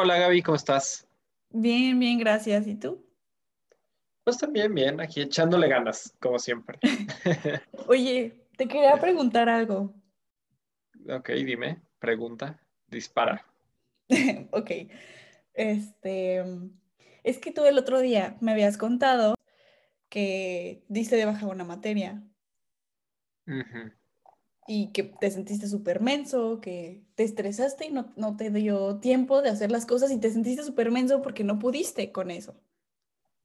[0.00, 1.08] Hola Gaby, ¿cómo estás?
[1.50, 2.68] Bien, bien, gracias.
[2.68, 3.04] ¿Y tú?
[4.22, 6.78] Pues también bien, aquí echándole ganas, como siempre.
[7.88, 9.92] Oye, te quería preguntar algo.
[11.10, 13.44] Ok, dime, pregunta, dispara.
[14.52, 14.70] Ok,
[15.54, 16.44] este,
[17.24, 19.34] es que tú el otro día me habías contado
[20.08, 22.22] que diste de baja una materia.
[24.68, 29.40] Y que te sentiste súper menso, que te estresaste y no, no te dio tiempo
[29.40, 32.54] de hacer las cosas y te sentiste súper menso porque no pudiste con eso.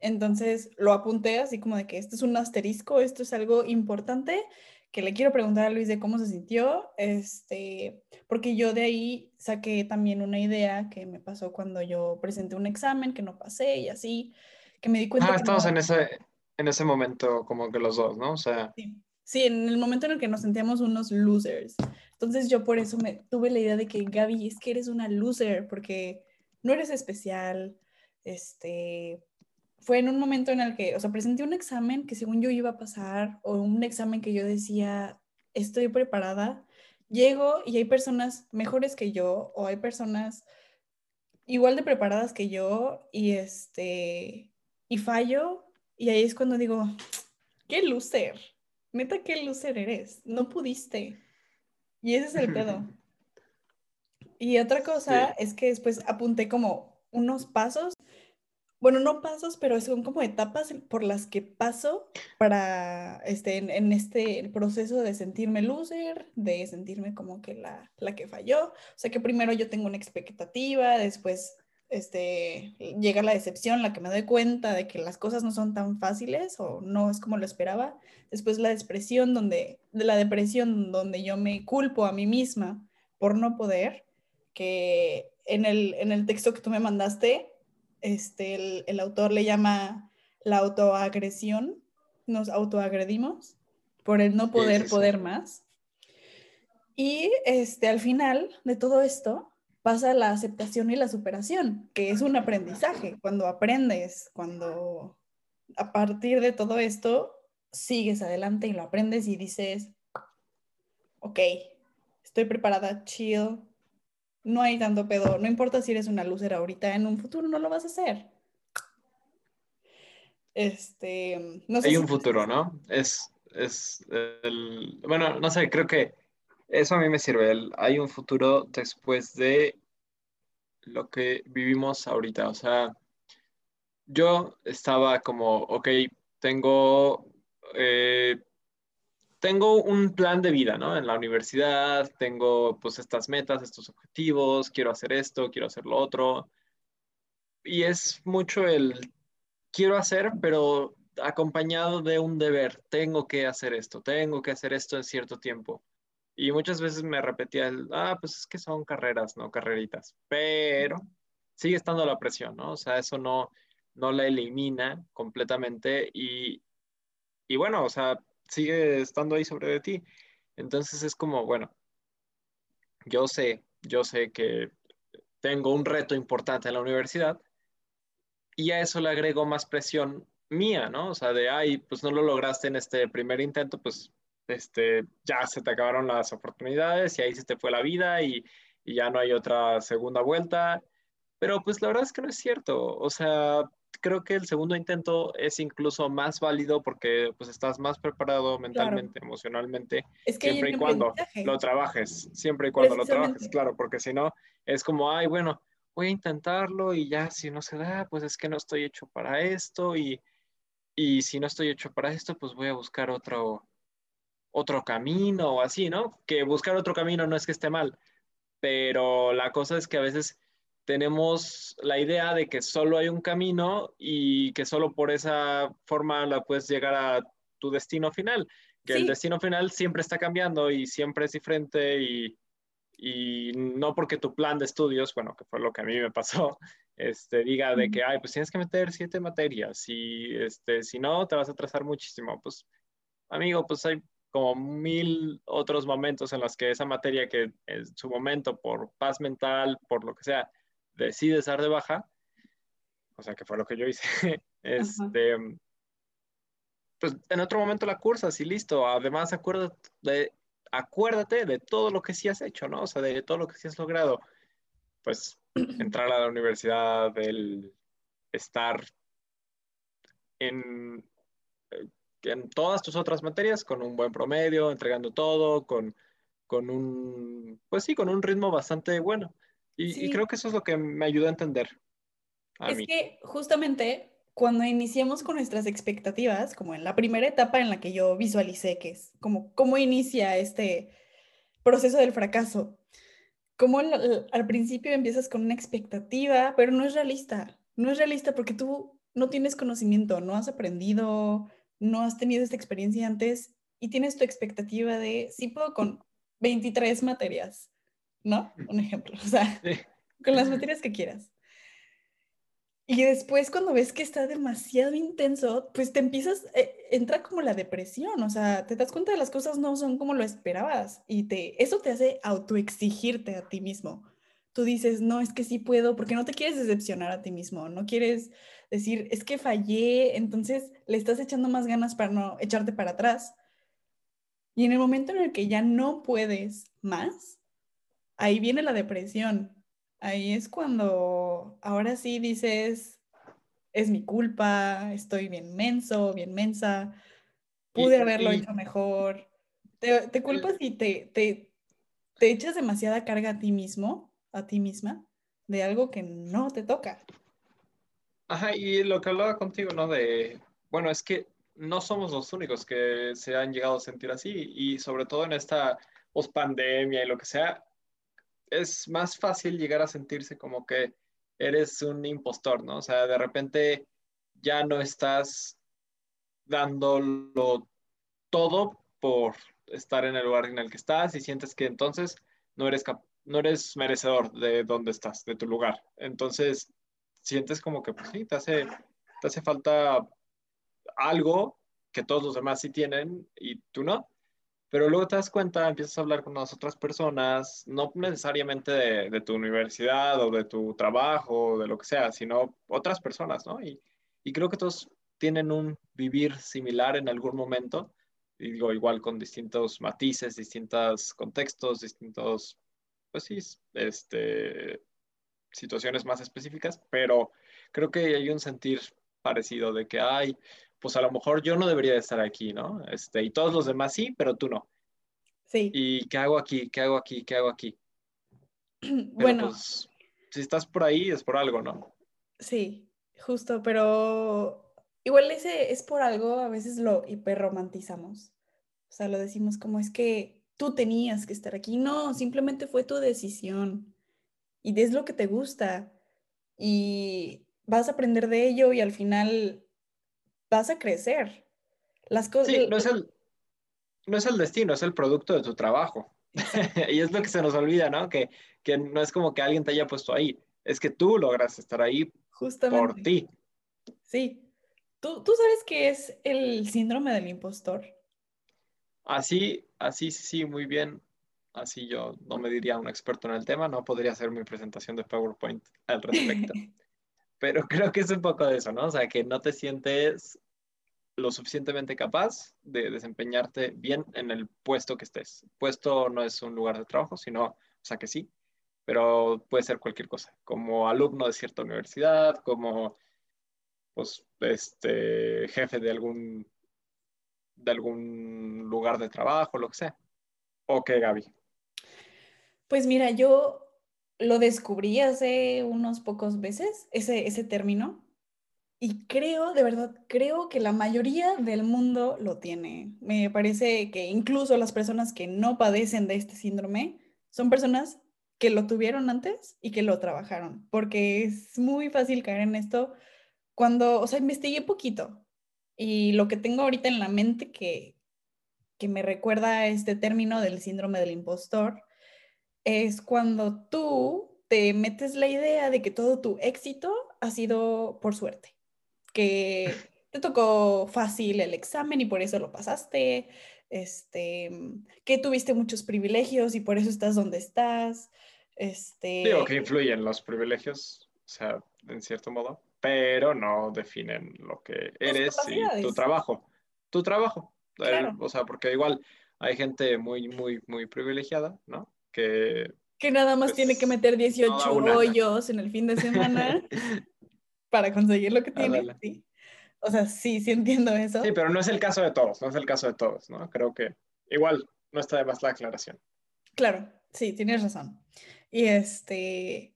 [0.01, 4.43] Entonces lo apunté así como de que esto es un asterisco, esto es algo importante
[4.91, 9.31] que le quiero preguntar a Luis de cómo se sintió, este, porque yo de ahí
[9.37, 13.77] saqué también una idea que me pasó cuando yo presenté un examen que no pasé
[13.77, 14.33] y así,
[14.81, 16.09] que me di cuenta Ah, estamos en no, ese,
[16.57, 18.33] en ese momento como que los dos, ¿no?
[18.33, 21.75] O sea, sí, sí, en el momento en el que nos sentíamos unos losers.
[22.13, 25.07] Entonces yo por eso me tuve la idea de que Gaby, es que eres una
[25.07, 26.23] loser porque
[26.61, 27.75] no eres especial,
[28.23, 29.21] este,
[29.79, 32.49] fue en un momento en el que, o sea, presenté un examen que según yo
[32.49, 35.19] iba a pasar, o un examen que yo decía,
[35.53, 36.65] estoy preparada,
[37.09, 40.45] llego y hay personas mejores que yo, o hay personas
[41.45, 44.49] igual de preparadas que yo, y este,
[44.87, 45.65] y fallo,
[45.97, 46.85] y ahí es cuando digo,
[47.67, 48.39] qué loser,
[48.93, 51.19] neta, qué loser eres, no pudiste,
[52.01, 52.87] y ese es el pedo.
[54.39, 55.33] Y otra cosa sí.
[55.43, 57.93] es que después apunté como unos pasos
[58.83, 62.05] bueno, no pasos, pero son como etapas por las que paso
[62.37, 68.13] para, este, en, en este proceso de sentirme loser, de sentirme como que la, la
[68.13, 68.71] que falló.
[68.71, 71.55] O sea, que primero yo tengo una expectativa, después
[71.93, 75.73] este, llega la decepción, la que me doy cuenta de que las cosas no son
[75.73, 77.95] tan fáciles o no es como lo esperaba.
[78.31, 82.83] Después la depresión, donde, de la depresión donde yo me culpo a mí misma
[83.19, 84.05] por no poder,
[84.53, 87.51] que en el, en el texto que tú me mandaste
[88.01, 90.11] este, el, el autor le llama
[90.43, 91.81] la autoagresión,
[92.25, 93.55] nos autoagredimos
[94.03, 94.93] por el no Sí, poder sí, sí.
[94.93, 95.63] poder más.
[96.95, 99.52] Y este, al final de todo esto
[99.83, 103.17] pasa la aceptación y la superación, que es un aprendizaje.
[103.21, 105.19] Cuando aprendes, cuando
[105.75, 107.35] a partir de todo esto
[107.71, 109.89] sigues adelante y lo aprendes y dices,
[111.19, 111.39] ok,
[112.23, 113.59] estoy preparada, chill,
[114.43, 117.59] no hay tanto pedo, no importa si eres una loser ahorita, en un futuro no
[117.59, 118.27] lo vas a hacer.
[120.53, 122.79] Este, no sé Hay si un futuro, ¿no?
[122.87, 124.05] Es, es
[124.43, 126.13] el, bueno, no sé, creo que
[126.67, 127.69] eso a mí me sirve.
[127.77, 129.79] hay un futuro después de
[130.83, 132.49] lo que vivimos ahorita.
[132.49, 132.95] O sea,
[134.05, 135.87] yo estaba como, ok,
[136.39, 137.25] tengo...
[137.75, 138.41] eh,
[139.43, 140.95] tengo un plan de vida, ¿no?
[140.95, 145.97] En la universidad tengo pues estas metas, estos objetivos, quiero hacer esto, quiero hacer lo
[145.97, 146.49] otro.
[147.61, 149.11] Y es mucho el
[149.69, 152.81] quiero hacer, pero acompañado de un deber.
[152.87, 155.81] Tengo que hacer esto, tengo que hacer esto en cierto tiempo.
[156.35, 160.15] Y muchas veces me repetía el, ah, pues es que son carreras, no carreritas.
[160.27, 161.01] Pero
[161.55, 162.71] sigue estando la presión, ¿no?
[162.71, 163.51] O sea, eso no,
[163.95, 166.61] no la elimina completamente y,
[167.47, 170.03] y bueno, o sea, sigue estando ahí sobre de ti.
[170.55, 171.71] Entonces es como, bueno,
[173.05, 174.71] yo sé, yo sé que
[175.39, 177.39] tengo un reto importante en la universidad
[178.55, 181.09] y a eso le agrego más presión mía, ¿no?
[181.09, 184.11] O sea, de, ay, pues no lo lograste en este primer intento, pues
[184.47, 188.43] este, ya se te acabaron las oportunidades y ahí se te fue la vida y,
[188.83, 190.81] y ya no hay otra segunda vuelta.
[191.39, 192.97] Pero pues la verdad es que no es cierto.
[192.97, 193.63] O sea,
[194.01, 198.59] creo que el segundo intento es incluso más válido porque pues estás más preparado claro,
[198.59, 201.13] mentalmente, emocionalmente, es que siempre y cuando
[201.45, 204.31] lo trabajes, siempre y cuando lo trabajes, claro, porque si no,
[204.65, 205.61] es como, ay, bueno,
[205.95, 209.07] voy a intentarlo y ya si no se da, pues es que no estoy hecho
[209.07, 210.19] para esto y,
[210.95, 213.67] y si no estoy hecho para esto, pues voy a buscar otro,
[214.53, 216.21] otro camino o así, ¿no?
[216.27, 217.97] Que buscar otro camino no es que esté mal,
[218.61, 220.39] pero la cosa es que a veces
[220.85, 226.25] tenemos la idea de que solo hay un camino y que solo por esa forma
[226.25, 227.21] la puedes llegar a
[227.59, 228.47] tu destino final,
[228.85, 232.37] que el Sí, destino final siempre está cambiando y siempre es diferente y,
[232.97, 236.11] y no porque tu plan de estudios, bueno, que fue lo que a mí me
[236.11, 236.57] pasó,
[236.97, 241.27] este, diga de que, ay, pues tienes que meter siete materias y este, si no,
[241.27, 242.41] te vas a atrasar muchísimo.
[242.41, 242.65] Pues,
[243.29, 244.01] amigo, pues hay
[244.33, 249.21] como mil otros momentos en los que esa materia que en su momento, por paz
[249.21, 250.49] mental, por lo que sea,
[250.95, 252.09] decides dar de baja,
[253.15, 255.37] o sea, que fue lo que yo hice, ajá, este,
[256.99, 258.87] pues en otro momento la cursas y listo.
[258.87, 260.33] Además, acuérdate de,
[260.71, 262.81] acuérdate de todo lo que sí has hecho, ¿no?
[262.81, 264.19] O sea, de todo lo que sí has logrado.
[265.03, 267.71] Pues entrar a la universidad, el
[268.31, 268.83] estar
[270.39, 271.07] en,
[272.23, 275.95] eh, en todas tus otras materias con un buen promedio, entregando todo, con,
[276.47, 279.33] con un, pues sí, con un ritmo bastante bueno.
[279.75, 281.79] Y, creo que eso es lo que me ayuda a entender.
[282.67, 287.79] es que justamente cuando iniciamos con nuestras expectativas, como en la primera etapa en la
[287.79, 290.91] que yo visualicé, que es como cómo inicia este
[291.63, 292.77] proceso del fracaso,
[293.57, 298.53] como al principio empiezas con una expectativa, pero no es realista, no es realista porque
[298.53, 301.49] tú no tienes conocimiento, no has aprendido,
[301.79, 306.03] no has tenido esta experiencia antes y tienes tu expectativa de, sí puedo con
[306.39, 307.69] 23 materias,
[308.23, 308.53] ¿no?
[308.69, 309.61] Un ejemplo, o sea,
[310.23, 311.33] con las materias que quieras.
[312.85, 317.53] Y después cuando ves que está demasiado intenso, pues te empiezas, eh, entra como la
[317.53, 321.23] depresión, o sea, te das cuenta de las cosas no son como lo esperabas y
[321.23, 324.03] te, eso te hace autoexigirte a ti mismo.
[324.51, 327.69] Tú dices, no, es que sí puedo, porque no te quieres decepcionar a ti mismo,
[327.69, 328.31] no quieres
[328.77, 333.33] decir, es que fallé, entonces le estás echando más ganas para no echarte para atrás.
[334.55, 337.39] Y en el momento en el que ya no puedes más,
[338.17, 339.63] ahí viene la depresión
[340.03, 342.99] Ahí es cuando ahora sí dices,
[343.71, 346.93] es mi culpa, estoy bien menso, bien mensa,
[347.71, 349.29] pude haberlo hecho mejor.
[349.79, 351.49] Te, culpas y te, te,
[352.15, 355.05] te echas demasiada carga a ti mismo, a ti misma,
[355.47, 356.99] de algo que no te toca.
[358.33, 359.87] Ajá, y lo que hablaba contigo, ¿no?
[359.87, 360.41] De,
[360.71, 364.79] bueno, es que no somos los únicos que se han llegado a sentir así y
[364.79, 365.77] sobre todo en esta
[366.11, 367.63] pospandemia y lo que sea,
[368.49, 370.95] es más fácil llegar a sentirse como que
[371.37, 372.77] eres un impostor, ¿no?
[372.77, 373.85] O sea, de repente
[374.41, 375.55] ya no estás
[376.43, 377.67] dándolo
[378.31, 379.35] todo por
[379.67, 382.15] estar en el lugar en el que estás y sientes que entonces
[382.55, 382.83] no eres,
[383.25, 385.83] no eres merecedor de donde estás, de tu lugar.
[385.97, 386.73] Entonces,
[387.23, 388.67] sientes como que, pues sí, te hace,
[389.21, 390.07] te hace falta
[390.95, 391.57] algo
[391.91, 394.09] que todos los demás sí tienen y tú no.
[394.69, 399.21] Pero luego te das cuenta, empiezas a hablar con las otras personas, no necesariamente de,
[399.21, 403.61] tu universidad o de tu trabajo o de lo que sea, sino otras personas, ¿no?
[403.61, 403.79] Y,
[404.23, 404.89] y creo que todos
[405.19, 407.93] tienen un vivir similar en algún momento,
[408.39, 412.57] digo, igual con distintos matices, distintos contextos, distintos,
[413.11, 413.37] pues sí,
[413.75, 414.81] este,
[415.53, 417.31] situaciones más específicas, pero
[417.71, 418.81] creo que hay un sentir
[419.21, 420.37] parecido de que, ay,
[420.79, 422.83] pues a lo mejor yo no debería de estar aquí, ¿no?
[422.91, 424.67] Este, y todos los demás sí, pero tú no.
[425.45, 425.71] Sí.
[425.73, 426.69] ¿Y qué hago aquí?
[426.69, 427.23] ¿Qué hago aquí?
[427.23, 427.77] ¿Qué hago aquí?
[429.13, 429.47] bueno.
[429.47, 429.87] Pues,
[430.29, 431.95] si estás por ahí es por algo, ¿no?
[432.39, 432.89] Sí,
[433.21, 434.73] justo, pero
[435.03, 438.33] igual ese es por algo, a veces lo hiperromantizamos.
[438.89, 441.77] O sea, lo decimos como es que tú tenías que estar aquí.
[441.77, 443.92] No, simplemente fue tu decisión.
[444.63, 445.91] Y es lo que te gusta.
[446.57, 449.63] Y vas a aprender de ello y al final
[450.49, 451.45] vas a crecer.
[452.07, 452.47] Las cosas...
[452.47, 453.11] Sí, no es, el,
[454.07, 456.15] no es el destino, es el producto de tu trabajo.
[456.89, 458.09] y es lo que se nos olvida, ¿no?
[458.09, 458.29] Que,
[458.63, 461.81] que no es como que alguien te haya puesto ahí, es que tú logras estar
[461.81, 462.87] ahí Justamente.
[462.87, 463.27] por ti.
[464.01, 464.39] Sí.
[464.99, 467.85] ¿Tú, ¿Tú sabes qué es el síndrome del impostor?
[469.03, 471.01] Así, así, sí, muy bien.
[471.53, 474.95] Así yo no me diría un experto en el tema, no podría hacer mi presentación
[474.95, 476.53] de PowerPoint al respecto.
[477.39, 478.85] Pero creo que es un poco de eso, ¿no?
[478.85, 480.39] O sea, que no te sientes
[481.15, 485.45] lo suficientemente capaz de desempeñarte bien en el puesto que estés.
[485.59, 488.29] Puesto no es un lugar de trabajo, sino, o sea que sí,
[488.85, 492.97] pero puede ser cualquier cosa, como alumno de cierta universidad, como
[493.93, 496.47] pues, este, jefe de algún,
[497.55, 499.97] de algún lugar de trabajo, lo que sea.
[500.65, 501.23] ¿O qué, Gaby?
[502.67, 503.59] Pues mira, yo
[504.19, 508.03] lo descubrí hace unos pocos meses, ese, ese término,
[508.79, 512.97] y creo, de verdad, creo que la mayoría del mundo lo tiene.
[512.99, 517.99] Me parece que incluso las personas que no padecen de este síndrome son personas
[518.39, 522.93] que lo tuvieron antes y que lo trabajaron, porque es muy fácil caer en esto
[523.55, 525.25] cuando, o sea, investigué poquito
[525.77, 527.95] y lo que tengo ahorita en la mente que,
[528.77, 531.81] que me recuerda este término del síndrome del impostor
[532.63, 538.15] es cuando tú te metes la idea de que todo tu éxito ha sido por
[538.15, 538.53] suerte
[539.13, 539.73] que
[540.11, 543.29] te tocó fácil el examen y por eso lo pasaste,
[543.69, 544.51] este,
[545.05, 548.11] que tuviste muchos privilegios y por eso estás donde estás.
[548.55, 549.23] Este...
[549.25, 554.93] Digo que influyen los privilegios, o sea, en cierto modo, pero no definen lo que
[554.99, 556.45] eres y tu trabajo.
[556.89, 557.53] Tu trabajo.
[558.19, 559.03] O sea, porque igual
[559.39, 561.91] hay gente muy, muy, muy privilegiada, ¿no?
[562.13, 564.97] Que que nada más Pues, tiene que meter 18 no da una.
[564.97, 566.65] hoyos en el fin de semana
[567.69, 568.81] para conseguir lo que tiene.
[569.01, 569.25] Sí.
[569.81, 571.21] O sea, sí, sí entiendo eso.
[571.21, 573.49] Sí, pero no es el caso de todos, no es el caso de todos, ¿no?
[573.49, 573.93] Creo que
[574.29, 575.99] igual no está de más la aclaración.
[576.55, 577.99] Claro, sí, tienes razón.
[578.51, 579.75] Y este,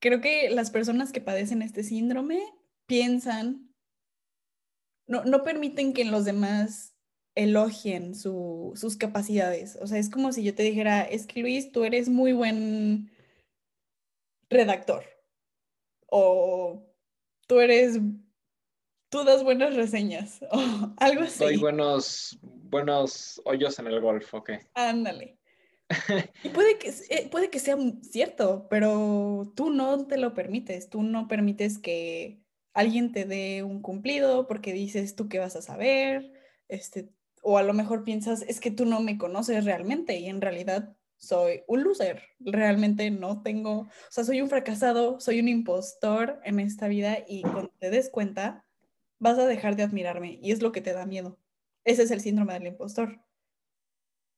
[0.00, 2.40] creo que las personas que padecen este síndrome
[2.86, 3.74] piensan,
[5.06, 6.93] no, no permiten que los demás
[7.34, 9.76] elogien su- sus capacidades.
[9.80, 13.10] O sea, es como si yo te dijera, es que Luis, tú eres muy buen
[14.50, 15.04] redactor.
[16.06, 16.82] O
[17.46, 17.98] tú eres,
[19.10, 20.40] tú das buenas reseñas.
[20.50, 21.42] O algo así.
[21.44, 24.50] Doy buenos, buenos hoyos en el golf, ok.
[24.74, 25.38] Ándale.
[26.42, 30.88] Y puede que, eh, puede que sea cierto, pero tú no te lo permites.
[30.88, 32.40] Tú no permites que
[32.72, 36.32] alguien te dé un cumplido porque dices tú qué vas a saber,
[36.68, 37.10] este,
[37.44, 40.96] o a lo mejor piensas es que tú no me conoces realmente y en realidad
[41.16, 42.22] soy un loser.
[42.40, 47.42] Realmente no tengo, o sea, soy un fracasado, soy un impostor en esta vida y
[47.42, 48.64] cuando te des cuenta
[49.18, 51.38] vas a dejar de admirarme y es lo que te da miedo.
[51.84, 53.20] Ese es el síndrome del impostor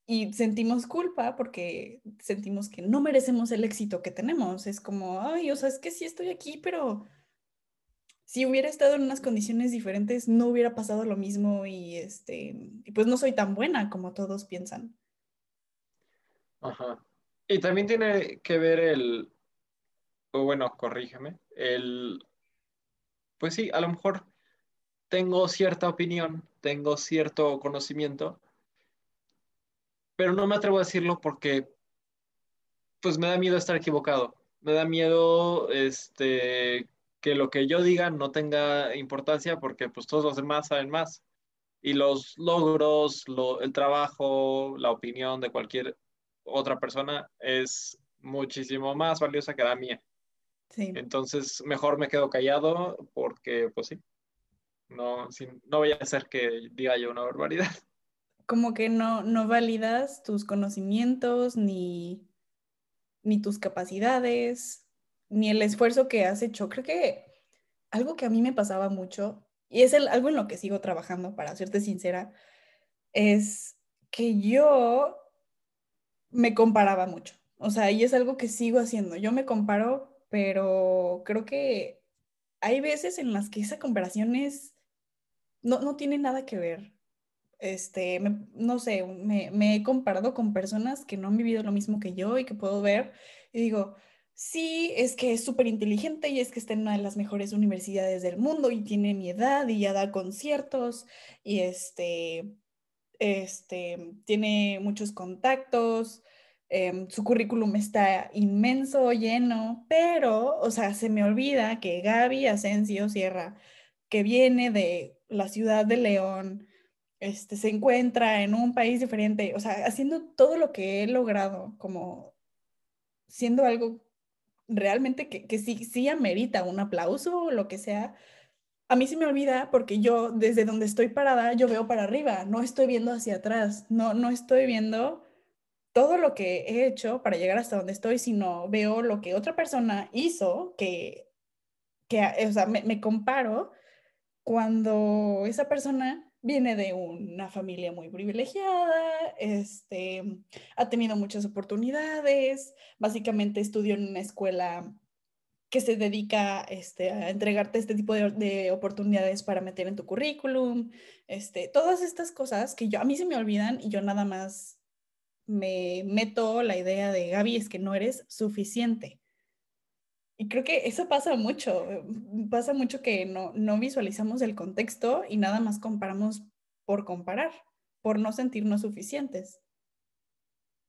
[0.06, 4.66] y sentimos culpa porque sentimos que no merecemos el éxito que tenemos.
[4.66, 7.04] Es como, ay, o sea, es que sí estoy aquí, pero
[8.26, 12.56] si hubiera estado en unas condiciones diferentes, no hubiera pasado lo mismo y este,
[12.92, 14.96] pues no soy tan buena como todos piensan.
[16.60, 16.98] Ajá.
[17.46, 19.32] Y también tiene que ver el,
[20.32, 22.18] o bueno, corrígeme, el,
[23.38, 24.26] pues sí, a lo mejor
[25.08, 28.40] tengo cierta opinión, tengo cierto conocimiento,
[30.16, 31.68] pero no me atrevo a decirlo porque,
[33.00, 36.88] pues me da miedo estar equivocado, me da miedo, este,
[37.26, 41.24] que lo que yo diga no tenga importancia porque, pues todos los demás saben más.
[41.82, 45.98] Y los logros, lo- el trabajo, la opinión de cualquier
[46.44, 50.00] otra persona es muchísimo más valiosa que la mía.
[50.70, 50.92] Sí.
[50.94, 53.98] Entonces, mejor me quedo callado porque, pues sí,
[54.88, 55.26] no,
[55.64, 57.66] no voy a hacer que diga yo una barbaridad.
[58.46, 62.24] Como que no, no validas tus conocimientos ni,
[63.24, 64.85] ni tus capacidades,
[65.28, 66.68] ni el esfuerzo que has hecho.
[66.68, 67.24] Creo que
[67.90, 70.80] algo que a mí me pasaba mucho, y es el- algo en lo que sigo
[70.80, 72.32] trabajando, para serte sincera,
[73.12, 73.78] es
[74.10, 75.16] que yo
[76.30, 77.34] me comparaba mucho.
[77.58, 79.16] O sea, y es algo que sigo haciendo.
[79.16, 82.02] Yo me comparo, pero creo que
[82.60, 84.74] hay veces en las que esa comparación es,
[85.62, 86.92] no, no tiene nada que ver.
[87.58, 88.20] Este,
[88.54, 92.38] no sé, me he comparado con personas que no han vivido lo mismo que yo
[92.38, 93.12] y que puedo ver
[93.52, 93.96] y digo,
[94.36, 97.52] sí, es que es súper inteligente y es que está en una de las mejores
[97.52, 101.06] universidades del mundo y tiene mi edad y ya da conciertos
[101.42, 102.54] y este,
[103.18, 106.22] este, tiene muchos contactos,
[106.68, 113.08] em, su currículum está inmenso, lleno, pero, o sea, se me olvida que Gaby Asensio
[113.08, 113.56] Sierra,
[114.08, 116.68] que viene de la ciudad de León,
[117.20, 121.74] este, se encuentra en un país diferente, o sea, haciendo todo lo que he logrado,
[121.78, 122.34] como
[123.28, 124.05] siendo algo
[124.68, 128.14] realmente que, que sí, sí amerita un aplauso o lo que sea,
[128.88, 132.44] a mí se me olvida porque yo desde donde estoy parada, yo veo para arriba,
[132.44, 135.24] no estoy viendo hacia atrás, no, no estoy viendo
[135.92, 139.56] todo lo que he hecho para llegar hasta donde estoy, sino veo lo que otra
[139.56, 141.32] persona hizo, que,
[142.08, 143.72] que o sea, me, me comparo
[144.44, 150.22] cuando esa persona viene de una familia muy privilegiada, este,
[150.76, 154.94] ha tenido muchas oportunidades, básicamente estudió en una escuela
[155.70, 160.06] que se dedica este, a entregarte este tipo de, de, oportunidades para meter en tu
[160.06, 160.92] currículum,
[161.26, 164.78] este, todas estas cosas que yo, a mí se me olvidan y yo nada más
[165.46, 169.20] me meto la idea de Gaby es que no eres suficiente.
[170.38, 171.86] Y creo que eso pasa mucho,
[172.50, 176.42] pasa mucho que no, no visualizamos el contexto y nada más comparamos
[176.84, 177.52] por comparar,
[178.02, 179.60] por no sentirnos suficientes.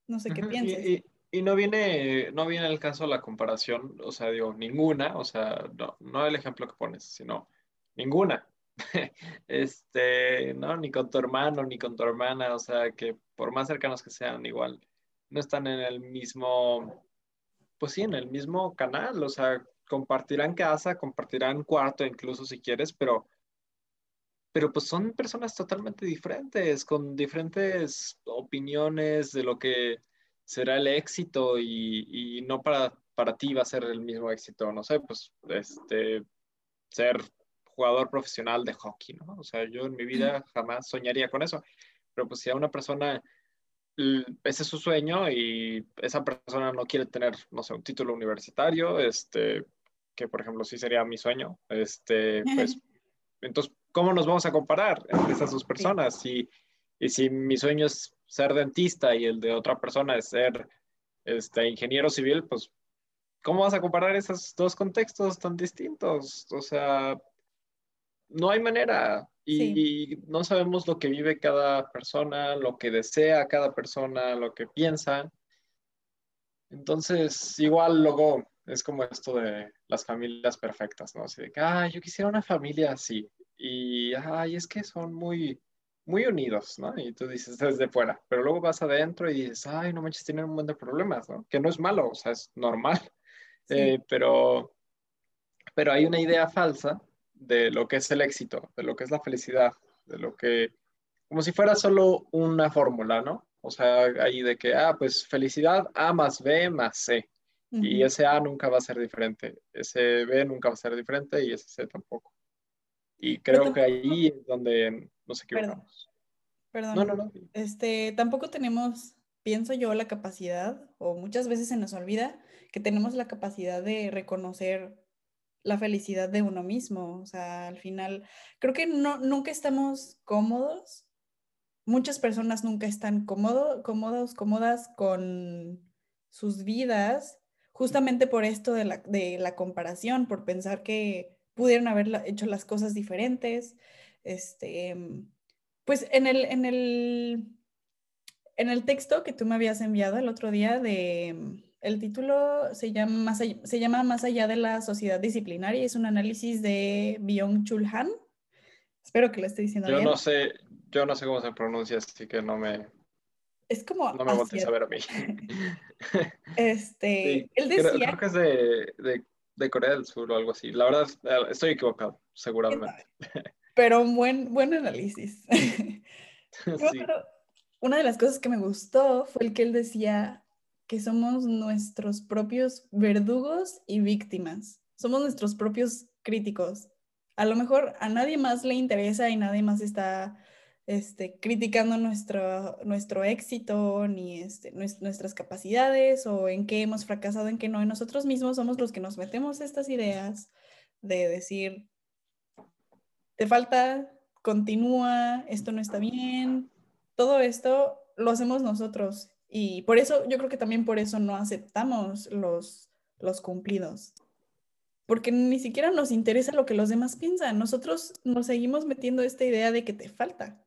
[0.07, 0.79] No sé qué piensas.
[0.85, 5.17] Y, y- y no viene, no viene el caso la comparación, o sea, digo, ninguna,
[5.17, 7.49] o sea, no, no el ejemplo que pones, sino
[7.95, 8.47] ninguna.
[9.47, 13.67] Este, no, ni con tu hermano, ni con tu hermana, o sea, que por más
[13.67, 14.79] cercanos que sean, igual,
[15.29, 17.06] no están en el mismo,
[17.77, 22.93] pues sí, en el mismo canal, o sea, compartirán casa, compartirán cuarto incluso si quieres,
[22.93, 23.27] pero,
[24.51, 29.97] pero pues son personas totalmente diferentes, con diferentes opiniones de lo que
[30.43, 34.71] será el éxito y, y no para, para ti va a ser el mismo éxito,
[34.71, 36.23] no sé, pues este,
[36.89, 37.21] ser
[37.77, 39.35] jugador profesional de hockey, ¿no?
[39.37, 41.61] O sea, yo en mi vida jamás soñaría con eso,
[42.13, 43.21] pero pues si a una persona
[44.43, 48.99] ese es su sueño y esa persona no quiere tener, no sé, un título universitario,
[48.99, 49.65] este,
[50.15, 52.77] que por ejemplo sí sería mi sueño, este, pues,
[53.41, 56.23] entonces, ¿cómo nos vamos a comparar entre esas dos personas?
[56.25, 56.47] Y,
[56.99, 60.67] y si mi sueño es ser dentista y el de otra persona es ser
[61.23, 62.71] este, ingeniero civil, pues,
[63.43, 66.47] ¿cómo vas a comparar esos dos contextos tan distintos?
[66.51, 67.19] O sea,
[68.29, 73.73] no hay manera y, no sabemos lo que vive cada persona, lo que desea cada
[73.73, 75.31] persona, lo que piensa.
[76.69, 81.23] Entonces, igual luego es como esto de las familias perfectas, ¿no?
[81.23, 83.25] Así de que, ay, yo quisiera una familia así.
[83.55, 85.57] Y, ay, es que son muy,
[86.05, 86.93] muy unidos, ¿no?
[86.97, 90.43] Y tú dices desde fuera, pero luego vas adentro y dices, ay, no manches, tienen
[90.43, 91.45] un montón de problemas, ¿no?
[91.49, 92.99] Que no es malo, o sea, es normal.
[93.69, 94.73] Eh, pero,
[95.75, 97.01] pero hay una idea falsa
[97.39, 99.73] de lo que es el éxito, de lo que es la felicidad,
[100.05, 100.73] de lo que,
[101.27, 103.47] como si fuera solo una fórmula, ¿no?
[103.61, 107.29] O sea, ahí de que, ah, pues felicidad A más B más C.
[107.69, 111.43] Y ese A nunca va a ser diferente, ese B nunca va a ser diferente
[111.43, 112.33] y ese C tampoco.
[113.17, 116.09] Y creo que ahí es donde nos equivocamos.
[116.71, 116.95] Perdón.
[116.95, 117.31] No, no, no.
[117.53, 122.39] Este, tampoco tenemos, pienso yo, la capacidad, o muchas veces se nos olvida,
[122.71, 124.95] que tenemos la capacidad de reconocer
[125.67, 127.19] la felicidad de uno mismo.
[127.19, 128.23] O sea, al final,
[128.59, 131.05] creo que no, nunca estamos cómodos.
[131.85, 135.81] Muchas personas nunca están cómodo, cómodos, cómodas con
[136.29, 137.39] sus vidas,
[137.73, 142.63] justamente por esto de la, de la comparación, por pensar que pudieron haber hecho las
[142.63, 143.75] cosas diferentes.
[144.23, 144.95] Este,
[145.83, 147.47] pues en el, en el,
[148.55, 152.91] en el texto que tú me habías enviado el otro día de el título se
[152.91, 156.61] llama, más allá, se llama Más allá de la sociedad disciplinaria y es un análisis
[156.61, 158.09] de Byung-Chul Han.
[159.03, 160.05] Espero que lo esté diciendo yo bien.
[160.05, 160.53] No sé,
[160.91, 162.87] yo no sé cómo se pronuncia, así que no me...
[163.69, 164.11] Es como...
[164.13, 164.97] No me voltees a ver a mí.
[166.57, 167.91] este, él decía...
[167.91, 169.23] Creo, que es de, de,
[169.55, 170.71] de, Corea del Sur o algo así.
[170.71, 173.07] La verdad, eh, estoy equivocado, seguramente.
[173.75, 175.45] Pero un buen, buen análisis.
[175.49, 176.99] sí.
[177.79, 180.43] una de las cosas que me gustó fue el que él decía,
[180.87, 184.81] que somos nuestros propios verdugos y víctimas.
[184.95, 186.87] Somos nuestros propios críticos.
[187.35, 190.37] A lo mejor a nadie más le interesa y nadie más está
[190.87, 197.57] este, criticando nuestro, nuestro éxito ni este, nuestras capacidades o en qué hemos fracasado, en
[197.57, 197.83] qué no.
[197.83, 200.49] Y nosotros mismos somos los que nos metemos estas ideas
[201.01, 201.87] de decir,
[203.35, 204.09] te falta,
[204.41, 206.71] continúa, esto no está bien.
[207.15, 211.35] Todo esto lo hacemos nosotros y por eso, yo creo que también por eso no
[211.35, 214.13] aceptamos los, los cumplidos.
[215.05, 217.57] Porque ni siquiera nos interesa lo que los demás piensan.
[217.57, 220.61] Nosotros nos seguimos metiendo esta idea de que te falta.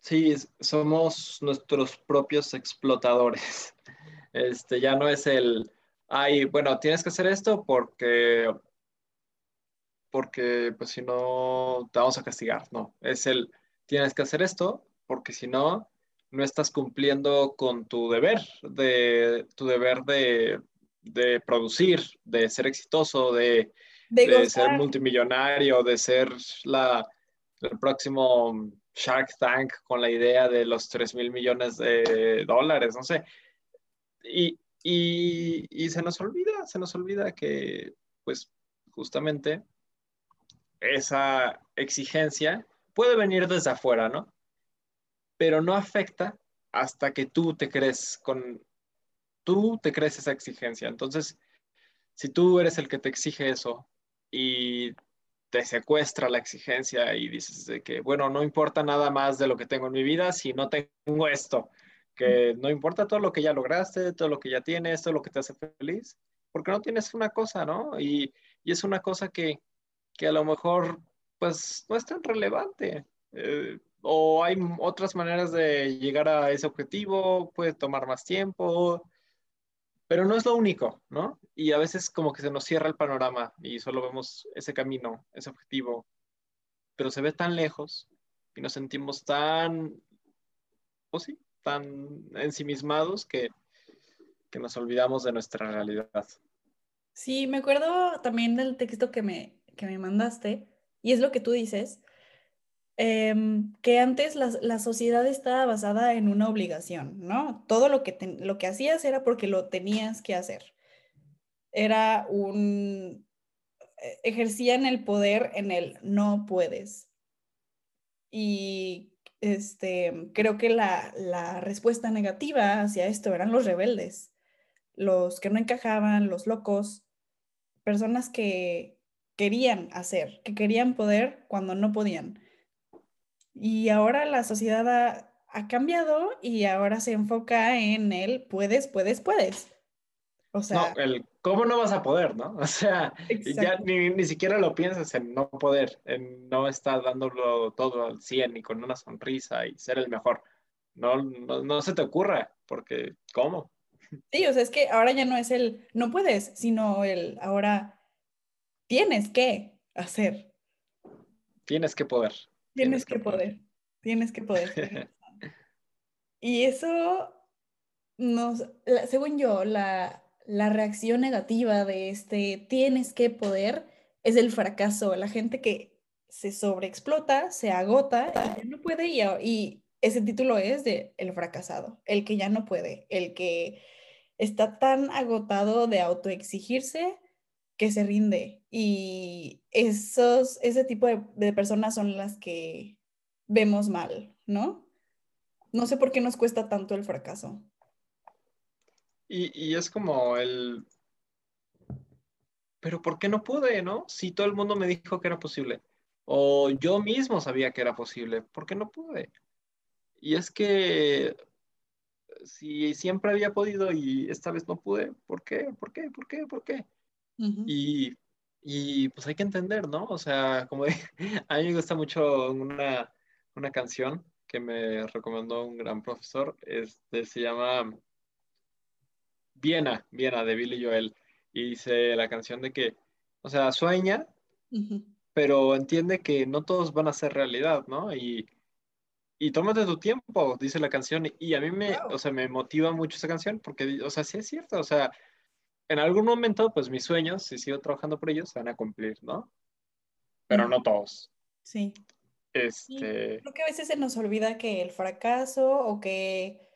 [0.00, 3.74] Sí, somos nuestros propios explotadores.
[4.34, 5.70] Este ya no es el,
[6.08, 8.50] ay, bueno, tienes que hacer esto porque,
[10.10, 12.66] porque pues si no te vamos a castigar.
[12.70, 13.52] No, es el,
[13.84, 15.91] tienes que hacer esto porque si no
[16.32, 20.60] no estás cumpliendo con tu deber, de tu deber de,
[21.46, 23.70] producir, de ser exitoso, de,
[24.48, 26.32] ser multimillonario, de ser
[26.64, 27.06] la,
[27.60, 33.02] el próximo Shark Tank con la idea de los 3 mil millones de dólares, no
[33.02, 33.24] sé.
[34.24, 37.92] Y, y, se nos olvida, se nos olvida que,
[38.24, 38.50] pues,
[38.90, 39.62] justamente
[40.80, 44.32] esa exigencia puede venir desde afuera, ¿no?
[45.42, 46.38] Pero no afecta
[46.70, 48.62] hasta que tú te crees con,
[49.42, 50.86] tú te crees esa exigencia.
[50.86, 51.36] Entonces,
[52.14, 53.88] si tú eres el que te exige eso
[54.30, 54.92] y
[55.50, 59.56] te secuestra la exigencia y dices de que, bueno, no importa nada más de lo
[59.56, 61.70] que tengo en mi vida si no tengo esto,
[62.14, 65.22] que no importa todo lo que ya lograste, todo lo que ya tienes, todo lo
[65.22, 66.16] que te hace feliz,
[66.52, 67.98] porque no tienes una cosa, ¿no?
[67.98, 68.32] Y,
[68.64, 69.58] es una cosa que,
[70.16, 71.00] que, a lo mejor,
[71.40, 73.06] pues, no es tan relevante.
[73.32, 79.08] Eh, o hay otras maneras de llegar a ese objetivo, puede tomar más tiempo,
[80.08, 81.38] pero no es lo único, ¿no?
[81.54, 85.24] Y a veces como que se nos cierra el panorama y solo vemos ese camino,
[85.32, 86.04] ese objetivo,
[86.96, 88.08] pero se ve tan lejos
[88.54, 89.94] y nos sentimos tan,
[91.10, 93.48] o sí, tan ensimismados que,
[94.50, 96.26] que nos olvidamos de nuestra realidad.
[97.12, 100.66] Sí, me acuerdo también del texto que me, que me mandaste,
[101.02, 102.00] y es lo que tú dices,
[103.04, 107.64] Em, que antes la, sociedad estaba basada en una obligación, ¿no?
[107.66, 110.72] Todo lo que, lo que hacías era porque lo tenías que hacer.
[111.72, 113.26] Era un...
[113.98, 117.08] E, ejercían el poder en el no puedes.
[118.30, 124.30] Y este, creo que la, la respuesta negativa hacia esto eran los rebeldes,
[124.94, 127.04] los que no encajaban, los locos,
[127.82, 128.96] personas que
[129.34, 132.38] querían hacer, que querían poder cuando no podían.
[133.54, 139.20] Y ahora la sociedad ha, ha cambiado y ahora se enfoca en el puedes, puedes,
[139.20, 139.72] puedes.
[140.54, 142.56] O sea, no, el cómo no vas a poder, ¿no?
[142.60, 143.14] O sea,
[143.54, 148.20] ya ni, ni, siquiera lo piensas en no poder, en no estar dándolo todo al
[148.20, 150.42] 100 y con una sonrisa y ser el mejor.
[150.94, 153.70] No, no, no se te ocurra, porque ¿cómo?
[154.30, 157.98] Sí, o sea, es que ahora ya no es el no puedes, sino el ahora
[158.86, 160.52] tienes que hacer.
[161.64, 162.32] Tienes que poder.
[162.74, 163.60] Tienes, que, poder.
[164.00, 165.10] Tienes que poder.
[166.40, 167.32] y eso
[168.18, 168.64] nos,
[169.08, 173.86] según yo, la, la reacción negativa de este tienes que poder
[174.22, 175.14] es el fracaso.
[175.16, 180.82] La gente que se sobreexplota, se agota, ya no puede y, y ese título es
[180.82, 183.82] de el fracasado, el que ya no puede, el que
[184.38, 187.18] está tan agotado de autoexigirse
[187.82, 188.62] que se rinde.
[188.70, 192.96] Y esos, ese tipo de, personas son las que
[193.48, 194.86] vemos mal, ¿no?
[195.72, 197.60] No sé por qué nos cuesta tanto el fracaso.
[199.26, 200.86] Y, y es como el...
[202.78, 204.04] Pero ¿por qué no pude, no?
[204.06, 205.80] Si todo el mundo me dijo que era posible.
[206.24, 208.42] O yo mismo sabía que era posible.
[208.42, 209.32] ¿Por qué no pude?
[210.20, 211.34] Y es que
[212.44, 215.74] si siempre había podido y esta vez no pude, ¿por qué?
[215.80, 216.12] ¿Por qué?
[216.12, 216.46] ¿Por qué?
[216.46, 216.86] ¿Por qué?
[217.42, 217.64] Uh -huh.
[217.66, 218.16] y,
[218.62, 220.04] y, pues hay que entender, ¿no?
[220.04, 220.94] O sea, como de,
[221.48, 223.12] a mí me gusta mucho una,
[223.56, 227.90] una canción que me recomendó un gran profesor, este, se llama
[229.54, 231.16] Viena, Viena, de Billy Joel,
[231.52, 232.96] y dice la canción de que,
[233.42, 234.26] o sea, sueña,
[234.70, 235.04] uh -huh.
[235.32, 238.14] pero entiende que no todos van a ser realidad, ¿no?
[238.14, 238.46] Y,
[239.38, 242.14] y tómate tu tiempo, dice la canción, y a mí me, wow.
[242.14, 245.10] o sea, me motiva mucho esa canción, porque, o sea, sí es cierto, o sea,
[245.92, 249.22] en algún momento, pues mis sueños, si sigo trabajando por ellos, se van a cumplir,
[249.22, 249.52] ¿no?
[250.46, 251.30] Pero no todos.
[251.62, 251.92] Sí.
[252.54, 253.40] Este...
[253.40, 256.66] creo que a veces se nos olvida que el fracaso o que...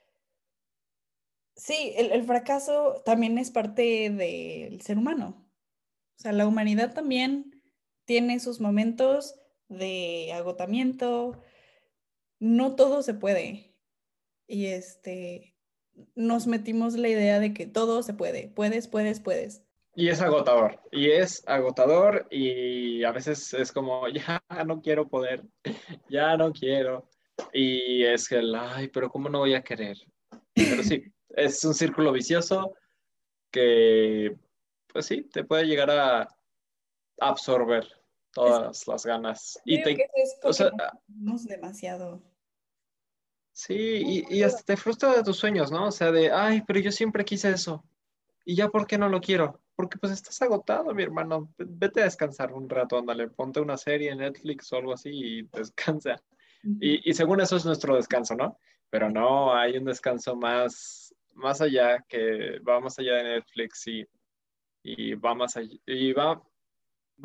[1.55, 5.49] Sí, el, el fracaso también es parte del ser humano.
[6.19, 7.63] O sea, la humanidad también
[8.05, 11.43] tiene sus momentos de agotamiento,
[12.39, 13.75] no todo se puede.
[14.47, 15.56] Y este,
[16.15, 19.63] nos metimos la idea de que todo se puede, puedes, puedes, puedes.
[19.95, 25.43] Y es agotador, y es agotador y a veces es como, ya no quiero poder,
[26.11, 27.09] ya no quiero.
[27.53, 29.97] Y es que, ay, pero ¿cómo no voy a querer?
[30.55, 32.75] Pero sí, es un círculo vicioso
[33.51, 34.37] que,
[34.93, 36.29] pues sí, te puede llegar a
[37.19, 37.87] absorber
[38.33, 39.59] todas es, las ganas.
[39.65, 40.71] Y te, es o sea,
[41.07, 42.23] demasiado.
[43.57, 43.75] Sí,
[44.29, 45.87] y, y, hasta te frustra de tus sueños, ¿no?
[45.87, 47.83] O sea, de, ay, pero yo siempre quise eso.
[48.45, 49.63] ¿Y ya por qué no lo quiero?
[49.75, 51.55] Porque pues estás agotado, mi hermano.
[51.57, 55.43] Vete a descansar un rato, ándale, ponte una serie en Netflix o algo así y
[55.45, 56.23] descansa.
[56.63, 58.59] Y, y, según eso es nuestro descanso, ¿no?
[58.91, 64.07] Pero no, hay un descanso más, más allá que va más allá de Netflix y,
[64.83, 66.43] y va más allá, y va,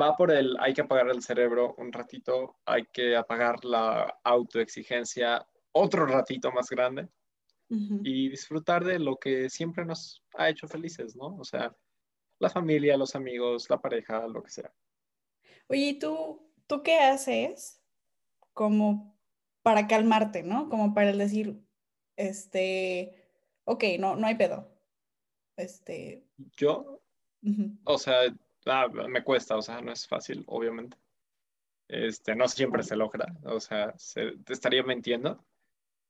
[0.00, 5.46] va por el, hay que apagar el cerebro un ratito, hay que apagar la autoexigencia
[5.72, 7.08] otro ratito más grande
[7.70, 8.00] uh -huh.
[8.04, 11.36] y disfrutar de lo que siempre nos ha hecho felices, ¿no?
[11.36, 11.74] O sea,
[12.38, 14.72] la familia, los amigos, la pareja, lo que sea.
[15.68, 17.80] Oye, ¿tú, tú qué haces
[18.52, 19.16] como
[19.62, 20.68] para calmarte, ¿no?
[20.68, 21.62] Como para decir,
[22.16, 23.14] este,
[23.64, 24.68] ok, no, no hay pedo.
[25.56, 26.24] Este.
[26.56, 27.00] Yo,
[27.42, 27.78] uh -huh.
[27.84, 28.34] o sea,
[28.66, 30.96] ah, me cuesta, o sea, no es fácil, obviamente.
[31.88, 35.44] Este, no siempre se logra, o sea, se, te estaría mintiendo.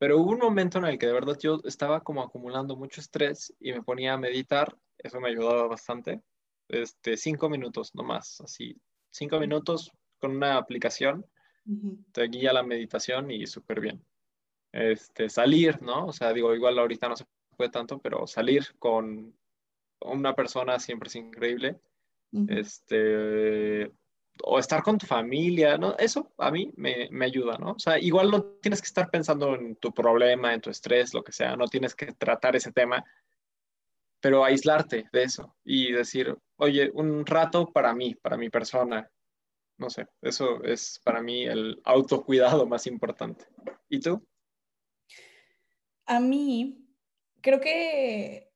[0.03, 3.55] Pero hubo un momento en el que de verdad yo estaba como acumulando mucho estrés
[3.61, 4.77] y me ponía a meditar.
[4.99, 6.21] Eso me ayudaba bastante.
[6.67, 8.77] Este, cinco minutos nomás, así.
[9.13, 11.25] Cinco minutos con una aplicación.
[11.67, 12.05] Uh -huh.
[12.11, 14.05] Te guía la meditación y súper bien.
[14.73, 16.09] Este, salir, ¿no?
[16.09, 17.25] O sea, digo, igual ahorita no se
[17.57, 19.33] puede tanto, pero salir con
[20.01, 21.79] una persona siempre es increíble.
[22.33, 22.59] Uh -huh.
[22.59, 23.93] Este,
[24.45, 25.97] o estar con tu familia, ¿no?
[25.99, 27.73] Eso a mí me, me, ayuda, ¿no?
[27.73, 31.23] O sea, igual no tienes que estar pensando en tu problema, en tu estrés, lo
[31.23, 33.05] que sea, no tienes que tratar ese tema,
[34.21, 39.11] pero aislarte de eso y decir, oye, un rato para mí, para mi persona,
[39.79, 43.47] no sé, eso es para mí el autocuidado más importante.
[43.89, 44.25] ¿Y tú?
[46.07, 46.87] A mí,
[47.41, 48.51] creo que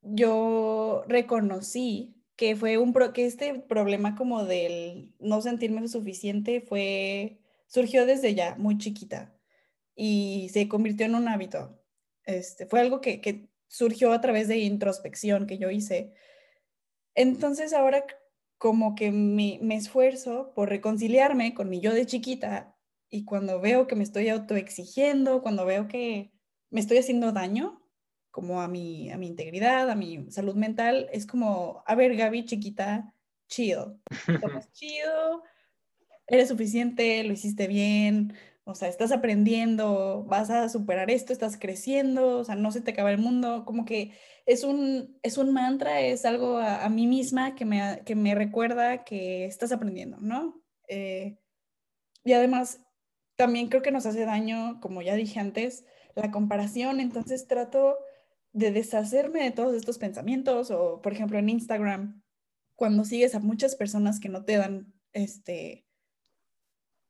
[0.00, 7.40] yo reconocí que fue un pro, que este problema como del no sentirme suficiente fue
[7.66, 9.30] surgió desde ya muy chiquita.
[9.96, 11.80] y se convirtió en un hábito.
[12.24, 16.14] Este, fue algo que, que surgió a través de introspección que yo hice.
[17.14, 18.04] Entonces ahora
[18.58, 22.76] como que me, me esfuerzo por reconciliarme con mi yo de chiquita
[23.10, 26.32] y cuando veo que me estoy autoexigiendo, cuando veo que
[26.70, 27.83] me estoy haciendo daño,
[28.34, 32.44] como a mi, a mi integridad, a mi salud mental, es como, a ver, Gaby,
[32.44, 33.14] chiquita,
[33.46, 34.00] chido.
[34.26, 35.44] Estás chido,
[36.26, 42.38] eres suficiente, lo hiciste bien, o sea, estás aprendiendo, vas a superar esto, estás creciendo,
[42.38, 46.00] o sea, no se te acaba el mundo, como que es un, es un mantra,
[46.00, 50.60] es algo a, mí misma que me, que me recuerda que estás aprendiendo, ¿no?
[50.88, 51.38] Eh,
[52.24, 52.80] y además,
[53.36, 55.84] también creo que nos hace daño, como ya dije antes,
[56.16, 57.96] la comparación, entonces trato
[58.54, 62.22] de deshacerme de todos estos pensamientos o, por ejemplo, en Instagram,
[62.76, 65.86] cuando sigues a muchas personas que no te dan, este,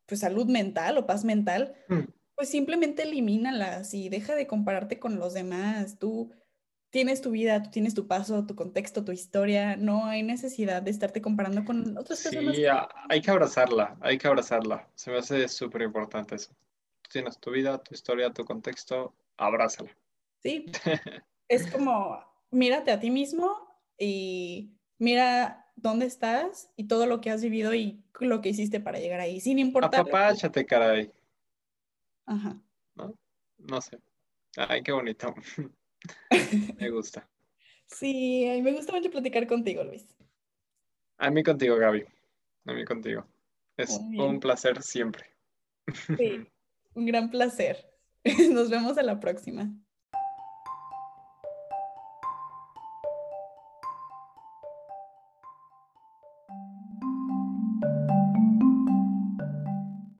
[0.06, 2.00] pues salud mental o paz mental, mm.
[2.34, 5.98] pues simplemente elimínalas y deja de compararte con los demás.
[5.98, 6.32] Tú
[6.88, 9.76] tienes tu vida, tú tienes tu paso, tu contexto, tu historia.
[9.76, 12.56] No hay necesidad de estarte comparando con otras personas.
[12.56, 12.64] Sí,
[13.10, 14.88] hay que abrazarla, hay que abrazarla.
[14.94, 16.54] Se me hace súper importante eso.
[17.02, 19.94] Tú tienes tu vida, tu historia, tu contexto, abrázala.
[20.42, 20.64] Sí.
[21.48, 23.56] es como, mírate a ti mismo
[23.98, 28.98] y mira dónde estás y todo lo que has vivido y lo que hiciste para
[28.98, 30.00] llegar ahí, sin importar.
[30.00, 31.10] Apapáchate, caray.
[32.26, 32.60] Ajá.
[32.94, 33.14] ¿No?
[33.58, 33.98] No sé.
[34.56, 35.34] Ay, qué bonito.
[36.78, 37.28] me gusta.
[37.86, 40.06] Sí, a mí me gusta mucho platicar contigo, Luis.
[41.18, 42.04] A mí contigo, Gaby.
[42.66, 43.26] A mí contigo.
[43.76, 45.26] Es un placer siempre.
[46.16, 46.46] Sí,
[46.94, 47.90] un gran placer.
[48.52, 49.70] Nos vemos a la próxima.